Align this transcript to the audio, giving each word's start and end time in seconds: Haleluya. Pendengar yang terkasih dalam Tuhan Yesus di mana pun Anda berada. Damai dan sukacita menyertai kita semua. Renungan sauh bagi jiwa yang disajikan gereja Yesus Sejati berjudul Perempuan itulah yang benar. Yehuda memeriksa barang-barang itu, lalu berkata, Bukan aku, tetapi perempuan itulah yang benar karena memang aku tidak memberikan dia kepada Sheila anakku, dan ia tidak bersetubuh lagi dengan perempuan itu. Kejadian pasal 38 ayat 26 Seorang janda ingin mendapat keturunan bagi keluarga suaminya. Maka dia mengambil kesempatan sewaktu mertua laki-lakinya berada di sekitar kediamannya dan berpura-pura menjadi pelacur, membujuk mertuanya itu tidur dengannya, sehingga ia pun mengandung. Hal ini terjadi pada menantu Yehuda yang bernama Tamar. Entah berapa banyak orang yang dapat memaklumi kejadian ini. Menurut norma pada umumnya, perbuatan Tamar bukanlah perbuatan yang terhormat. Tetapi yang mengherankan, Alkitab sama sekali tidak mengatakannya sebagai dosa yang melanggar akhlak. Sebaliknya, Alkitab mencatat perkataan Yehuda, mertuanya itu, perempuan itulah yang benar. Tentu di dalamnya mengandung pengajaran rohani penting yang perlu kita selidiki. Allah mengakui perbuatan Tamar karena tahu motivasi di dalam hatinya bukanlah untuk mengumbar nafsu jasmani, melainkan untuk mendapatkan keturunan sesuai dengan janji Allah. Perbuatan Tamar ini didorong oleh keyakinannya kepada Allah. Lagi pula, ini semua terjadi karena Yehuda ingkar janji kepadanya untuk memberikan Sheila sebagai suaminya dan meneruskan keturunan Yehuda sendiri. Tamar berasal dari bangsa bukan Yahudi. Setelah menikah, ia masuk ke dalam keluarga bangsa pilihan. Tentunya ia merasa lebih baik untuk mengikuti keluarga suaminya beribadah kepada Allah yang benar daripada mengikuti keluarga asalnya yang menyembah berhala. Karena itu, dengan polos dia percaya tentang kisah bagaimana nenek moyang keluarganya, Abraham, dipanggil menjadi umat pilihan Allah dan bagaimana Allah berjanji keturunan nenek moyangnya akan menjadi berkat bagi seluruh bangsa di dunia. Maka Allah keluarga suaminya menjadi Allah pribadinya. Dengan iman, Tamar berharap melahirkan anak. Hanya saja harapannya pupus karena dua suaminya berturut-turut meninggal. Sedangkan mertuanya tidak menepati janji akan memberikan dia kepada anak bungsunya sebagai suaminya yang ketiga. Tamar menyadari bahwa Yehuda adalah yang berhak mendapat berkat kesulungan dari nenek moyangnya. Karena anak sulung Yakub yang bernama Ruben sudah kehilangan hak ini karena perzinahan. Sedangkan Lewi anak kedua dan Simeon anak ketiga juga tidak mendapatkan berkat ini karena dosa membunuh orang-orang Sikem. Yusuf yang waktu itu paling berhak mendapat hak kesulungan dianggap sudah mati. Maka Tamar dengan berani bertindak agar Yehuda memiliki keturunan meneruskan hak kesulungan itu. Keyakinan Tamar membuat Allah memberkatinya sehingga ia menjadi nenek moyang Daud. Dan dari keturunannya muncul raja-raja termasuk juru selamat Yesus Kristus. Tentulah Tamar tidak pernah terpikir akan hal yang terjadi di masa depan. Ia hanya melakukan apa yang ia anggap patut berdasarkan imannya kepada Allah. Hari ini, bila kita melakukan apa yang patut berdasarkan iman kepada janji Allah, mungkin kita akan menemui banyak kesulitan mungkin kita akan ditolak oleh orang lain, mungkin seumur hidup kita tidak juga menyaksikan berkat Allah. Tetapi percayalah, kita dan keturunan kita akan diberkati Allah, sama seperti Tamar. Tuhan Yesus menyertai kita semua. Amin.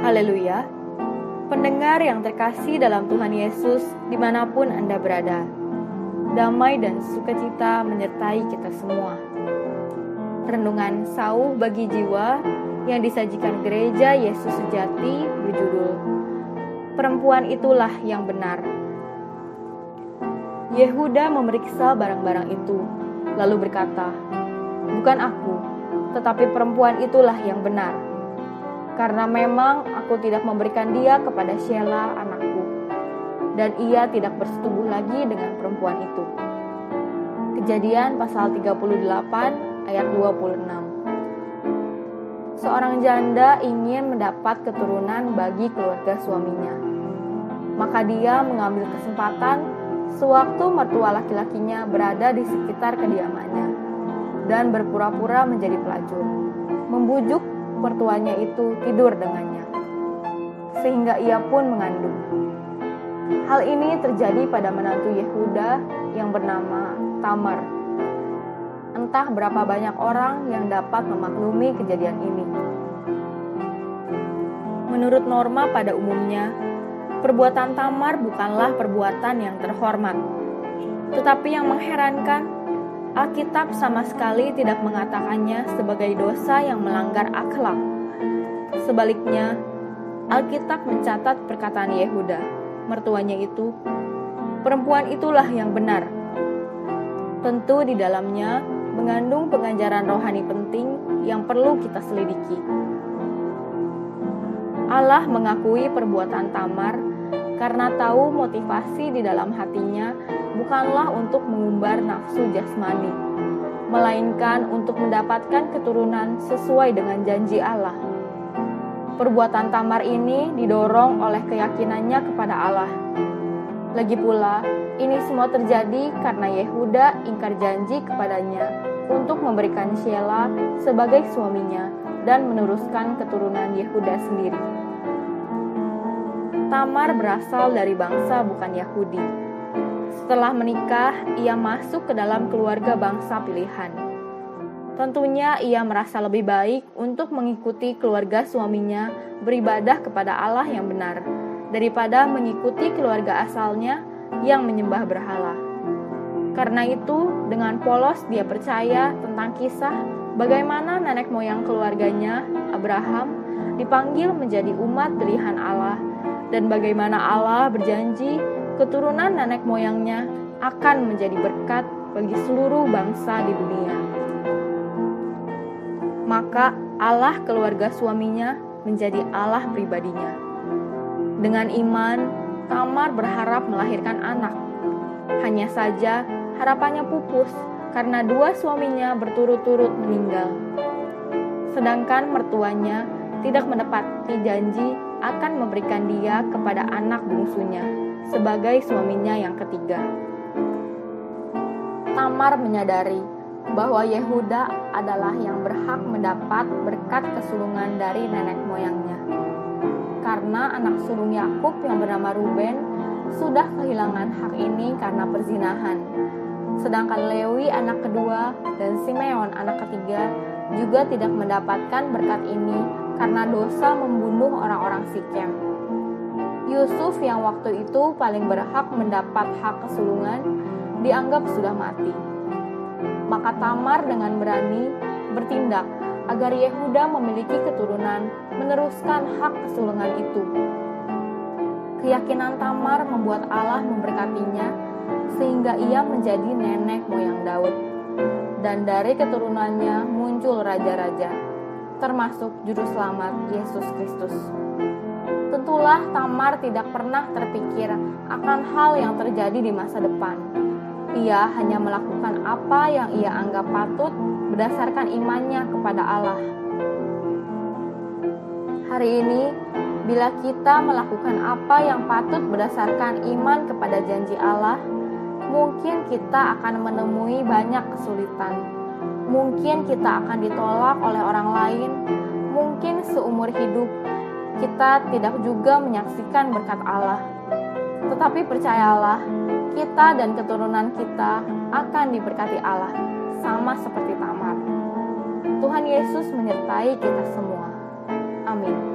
Haleluya. 0.00 0.64
Pendengar 1.52 2.00
yang 2.00 2.24
terkasih 2.24 2.80
dalam 2.80 3.04
Tuhan 3.12 3.36
Yesus 3.36 3.84
di 4.08 4.16
mana 4.16 4.48
pun 4.48 4.72
Anda 4.72 4.96
berada. 4.96 5.44
Damai 6.32 6.80
dan 6.80 7.04
sukacita 7.04 7.84
menyertai 7.84 8.48
kita 8.48 8.72
semua. 8.80 9.20
Renungan 10.48 11.04
sauh 11.04 11.52
bagi 11.52 11.84
jiwa 11.84 12.40
yang 12.88 13.04
disajikan 13.04 13.60
gereja 13.60 14.16
Yesus 14.16 14.48
Sejati 14.48 15.28
berjudul 15.44 15.92
Perempuan 16.96 17.52
itulah 17.52 17.92
yang 18.00 18.24
benar. 18.24 18.64
Yehuda 20.80 21.28
memeriksa 21.28 21.92
barang-barang 21.92 22.48
itu, 22.48 22.80
lalu 23.36 23.68
berkata, 23.68 24.08
Bukan 24.96 25.20
aku, 25.20 25.54
tetapi 26.16 26.56
perempuan 26.56 27.04
itulah 27.04 27.36
yang 27.44 27.60
benar 27.60 28.09
karena 29.00 29.24
memang 29.24 29.88
aku 29.96 30.20
tidak 30.20 30.44
memberikan 30.44 30.92
dia 30.92 31.16
kepada 31.24 31.56
Sheila 31.64 32.20
anakku, 32.20 32.60
dan 33.56 33.72
ia 33.80 34.04
tidak 34.12 34.36
bersetubuh 34.36 34.92
lagi 34.92 35.24
dengan 35.24 35.56
perempuan 35.56 36.04
itu. 36.04 36.20
Kejadian 37.56 38.20
pasal 38.20 38.52
38 38.52 39.88
ayat 39.88 40.06
26 40.12 42.60
Seorang 42.60 43.00
janda 43.00 43.56
ingin 43.64 44.12
mendapat 44.12 44.68
keturunan 44.68 45.32
bagi 45.32 45.72
keluarga 45.72 46.20
suaminya. 46.20 46.76
Maka 47.80 48.04
dia 48.04 48.44
mengambil 48.44 48.84
kesempatan 49.00 49.64
sewaktu 50.20 50.68
mertua 50.68 51.16
laki-lakinya 51.16 51.88
berada 51.88 52.36
di 52.36 52.44
sekitar 52.44 53.00
kediamannya 53.00 53.66
dan 54.44 54.68
berpura-pura 54.68 55.48
menjadi 55.48 55.80
pelacur, 55.80 56.20
membujuk 56.92 57.40
mertuanya 57.80 58.36
itu 58.36 58.76
tidur 58.84 59.16
dengannya, 59.16 59.64
sehingga 60.84 61.16
ia 61.16 61.40
pun 61.48 61.72
mengandung. 61.72 62.16
Hal 63.48 63.64
ini 63.66 63.98
terjadi 64.04 64.46
pada 64.46 64.68
menantu 64.70 65.10
Yehuda 65.16 65.70
yang 66.14 66.30
bernama 66.30 66.94
Tamar. 67.24 67.58
Entah 68.94 69.26
berapa 69.32 69.64
banyak 69.64 69.96
orang 69.96 70.52
yang 70.52 70.68
dapat 70.68 71.08
memaklumi 71.08 71.74
kejadian 71.80 72.20
ini. 72.20 72.44
Menurut 74.92 75.24
norma 75.24 75.70
pada 75.72 75.96
umumnya, 75.96 76.52
perbuatan 77.24 77.72
Tamar 77.78 78.20
bukanlah 78.20 78.76
perbuatan 78.76 79.36
yang 79.40 79.56
terhormat. 79.62 80.18
Tetapi 81.10 81.48
yang 81.50 81.66
mengherankan, 81.66 82.59
Alkitab 83.10 83.74
sama 83.74 84.06
sekali 84.06 84.54
tidak 84.54 84.78
mengatakannya 84.86 85.66
sebagai 85.74 86.14
dosa 86.14 86.62
yang 86.62 86.78
melanggar 86.78 87.26
akhlak. 87.34 87.74
Sebaliknya, 88.86 89.58
Alkitab 90.30 90.86
mencatat 90.86 91.42
perkataan 91.50 91.90
Yehuda, 91.90 92.38
mertuanya 92.86 93.34
itu, 93.34 93.74
perempuan 94.62 95.10
itulah 95.10 95.42
yang 95.50 95.74
benar. 95.74 96.06
Tentu 97.42 97.82
di 97.82 97.98
dalamnya 97.98 98.62
mengandung 98.94 99.50
pengajaran 99.50 100.06
rohani 100.06 100.46
penting 100.46 100.94
yang 101.26 101.42
perlu 101.50 101.82
kita 101.82 101.98
selidiki. 102.06 102.62
Allah 104.86 105.26
mengakui 105.26 105.90
perbuatan 105.90 106.54
Tamar 106.54 106.94
karena 107.58 107.90
tahu 107.98 108.30
motivasi 108.30 109.18
di 109.18 109.20
dalam 109.26 109.50
hatinya 109.50 110.14
bukanlah 110.70 111.10
untuk 111.10 111.42
mengumbar 111.50 111.98
nafsu 111.98 112.46
jasmani, 112.54 113.10
melainkan 113.90 114.70
untuk 114.70 114.94
mendapatkan 115.02 115.66
keturunan 115.74 116.38
sesuai 116.46 116.94
dengan 116.94 117.26
janji 117.26 117.58
Allah. 117.58 117.98
Perbuatan 119.18 119.74
Tamar 119.74 120.06
ini 120.06 120.54
didorong 120.54 121.18
oleh 121.26 121.42
keyakinannya 121.50 122.22
kepada 122.22 122.54
Allah. 122.54 122.90
Lagi 123.98 124.14
pula, 124.14 124.62
ini 125.02 125.18
semua 125.26 125.50
terjadi 125.50 126.14
karena 126.22 126.46
Yehuda 126.62 127.26
ingkar 127.26 127.58
janji 127.58 127.98
kepadanya 128.06 128.70
untuk 129.10 129.42
memberikan 129.42 129.98
Sheila 129.98 130.46
sebagai 130.78 131.26
suaminya 131.34 131.90
dan 132.22 132.46
meneruskan 132.46 133.18
keturunan 133.18 133.74
Yehuda 133.74 134.22
sendiri. 134.22 134.62
Tamar 136.70 137.10
berasal 137.18 137.74
dari 137.74 137.98
bangsa 137.98 138.46
bukan 138.46 138.70
Yahudi. 138.70 139.49
Setelah 140.10 140.50
menikah, 140.50 141.14
ia 141.38 141.54
masuk 141.54 142.10
ke 142.10 142.12
dalam 142.14 142.50
keluarga 142.50 142.98
bangsa 142.98 143.38
pilihan. 143.46 143.94
Tentunya 144.98 145.56
ia 145.62 145.80
merasa 145.86 146.20
lebih 146.20 146.44
baik 146.44 146.82
untuk 146.98 147.32
mengikuti 147.32 147.96
keluarga 147.96 148.44
suaminya 148.44 149.08
beribadah 149.40 150.04
kepada 150.04 150.36
Allah 150.36 150.68
yang 150.68 150.90
benar 150.90 151.24
daripada 151.70 152.26
mengikuti 152.26 152.90
keluarga 152.92 153.46
asalnya 153.46 154.04
yang 154.42 154.66
menyembah 154.66 155.06
berhala. 155.06 155.54
Karena 156.52 156.84
itu, 156.84 157.30
dengan 157.46 157.78
polos 157.80 158.26
dia 158.28 158.42
percaya 158.42 159.14
tentang 159.14 159.54
kisah 159.56 159.94
bagaimana 160.36 160.98
nenek 160.98 161.30
moyang 161.30 161.62
keluarganya, 161.62 162.44
Abraham, 162.74 163.40
dipanggil 163.78 164.34
menjadi 164.34 164.74
umat 164.76 165.16
pilihan 165.16 165.56
Allah 165.56 165.96
dan 166.50 166.66
bagaimana 166.66 167.16
Allah 167.16 167.70
berjanji 167.70 168.36
keturunan 168.80 169.36
nenek 169.36 169.60
moyangnya 169.68 170.24
akan 170.64 171.12
menjadi 171.12 171.36
berkat 171.36 171.84
bagi 172.16 172.32
seluruh 172.48 172.88
bangsa 172.88 173.44
di 173.44 173.52
dunia. 173.52 173.96
Maka 176.24 176.72
Allah 176.96 177.44
keluarga 177.44 177.92
suaminya 177.92 178.56
menjadi 178.88 179.20
Allah 179.36 179.68
pribadinya. 179.68 180.32
Dengan 181.44 181.68
iman, 181.68 182.18
Tamar 182.72 183.12
berharap 183.12 183.68
melahirkan 183.68 184.24
anak. 184.24 184.56
Hanya 185.44 185.68
saja 185.68 186.24
harapannya 186.56 187.04
pupus 187.04 187.52
karena 187.92 188.24
dua 188.24 188.56
suaminya 188.56 189.12
berturut-turut 189.12 189.92
meninggal. 189.92 190.56
Sedangkan 191.76 192.32
mertuanya 192.32 193.04
tidak 193.44 193.68
menepati 193.68 194.40
janji 194.40 194.96
akan 195.20 195.52
memberikan 195.66 196.08
dia 196.08 196.46
kepada 196.48 196.86
anak 196.94 197.20
bungsunya 197.26 198.09
sebagai 198.28 198.84
suaminya 198.84 199.38
yang 199.38 199.56
ketiga. 199.56 200.02
Tamar 202.12 202.60
menyadari 202.60 203.22
bahwa 203.72 204.02
Yehuda 204.02 204.92
adalah 204.92 205.32
yang 205.38 205.62
berhak 205.62 206.00
mendapat 206.02 206.66
berkat 206.84 207.24
kesulungan 207.38 207.96
dari 207.96 208.26
nenek 208.26 208.58
moyangnya. 208.66 209.18
Karena 210.20 210.76
anak 210.76 211.00
sulung 211.08 211.32
Yakub 211.32 211.80
yang 211.86 212.02
bernama 212.02 212.36
Ruben 212.36 212.76
sudah 213.38 213.64
kehilangan 213.78 214.28
hak 214.36 214.54
ini 214.58 214.92
karena 214.98 215.24
perzinahan. 215.24 215.98
Sedangkan 216.82 217.30
Lewi 217.30 217.70
anak 217.70 218.02
kedua 218.02 218.56
dan 218.80 219.00
Simeon 219.06 219.52
anak 219.54 219.86
ketiga 219.86 220.28
juga 220.74 221.06
tidak 221.08 221.30
mendapatkan 221.30 222.02
berkat 222.14 222.42
ini 222.46 222.78
karena 223.20 223.44
dosa 223.48 223.94
membunuh 223.94 224.60
orang-orang 224.64 225.04
Sikem. 225.12 225.50
Yusuf 226.70 227.18
yang 227.18 227.42
waktu 227.42 227.82
itu 227.82 228.14
paling 228.14 228.46
berhak 228.46 228.86
mendapat 228.94 229.58
hak 229.58 229.82
kesulungan 229.82 230.38
dianggap 231.02 231.42
sudah 231.50 231.74
mati. 231.74 232.14
Maka 233.26 233.58
Tamar 233.58 234.06
dengan 234.06 234.38
berani 234.38 234.86
bertindak 235.34 235.82
agar 236.30 236.54
Yehuda 236.54 237.10
memiliki 237.10 237.58
keturunan 237.66 238.30
meneruskan 238.54 239.42
hak 239.42 239.54
kesulungan 239.66 240.10
itu. 240.14 240.42
Keyakinan 242.06 242.62
Tamar 242.62 243.02
membuat 243.02 243.50
Allah 243.50 243.82
memberkatinya 243.82 244.70
sehingga 245.42 245.74
ia 245.74 246.06
menjadi 246.06 246.54
nenek 246.54 247.02
moyang 247.10 247.42
Daud. 247.42 247.74
Dan 248.62 248.86
dari 248.86 249.18
keturunannya 249.18 250.06
muncul 250.06 250.62
raja-raja 250.62 251.32
termasuk 251.98 252.52
juru 252.62 252.84
selamat 252.94 253.50
Yesus 253.50 253.86
Kristus. 253.98 254.34
Tentulah 255.60 256.00
Tamar 256.16 256.56
tidak 256.64 256.88
pernah 256.88 257.28
terpikir 257.36 257.92
akan 258.32 258.58
hal 258.72 258.96
yang 258.96 259.12
terjadi 259.20 259.60
di 259.60 259.68
masa 259.68 260.00
depan. 260.00 260.40
Ia 261.12 261.52
hanya 261.52 261.76
melakukan 261.76 262.48
apa 262.48 262.88
yang 262.88 263.12
ia 263.12 263.28
anggap 263.28 263.68
patut 263.68 264.08
berdasarkan 264.56 265.12
imannya 265.12 265.68
kepada 265.68 266.00
Allah. 266.00 266.40
Hari 268.88 269.08
ini, 269.20 269.52
bila 270.08 270.32
kita 270.40 270.80
melakukan 270.80 271.36
apa 271.44 271.76
yang 271.84 272.08
patut 272.08 272.40
berdasarkan 272.40 273.20
iman 273.28 273.68
kepada 273.68 274.00
janji 274.08 274.40
Allah, 274.40 274.80
mungkin 275.44 276.08
kita 276.08 276.56
akan 276.56 276.88
menemui 276.88 277.44
banyak 277.44 277.84
kesulitan 277.92 278.80
mungkin 279.30 279.86
kita 279.86 280.26
akan 280.26 280.42
ditolak 280.42 280.98
oleh 280.98 281.22
orang 281.22 281.48
lain, 281.54 281.90
mungkin 282.50 282.98
seumur 283.06 283.46
hidup 283.54 283.86
kita 284.58 285.06
tidak 285.14 285.34
juga 285.46 285.78
menyaksikan 285.78 286.50
berkat 286.50 286.80
Allah. 286.82 287.22
Tetapi 288.10 288.42
percayalah, 288.50 289.22
kita 289.78 290.06
dan 290.18 290.34
keturunan 290.34 290.90
kita 290.98 291.46
akan 291.70 292.06
diberkati 292.10 292.58
Allah, 292.58 292.90
sama 293.38 293.78
seperti 293.78 294.18
Tamar. 294.18 294.58
Tuhan 295.62 295.84
Yesus 295.86 296.26
menyertai 296.34 296.98
kita 296.98 297.24
semua. 297.36 297.70
Amin. 298.50 298.89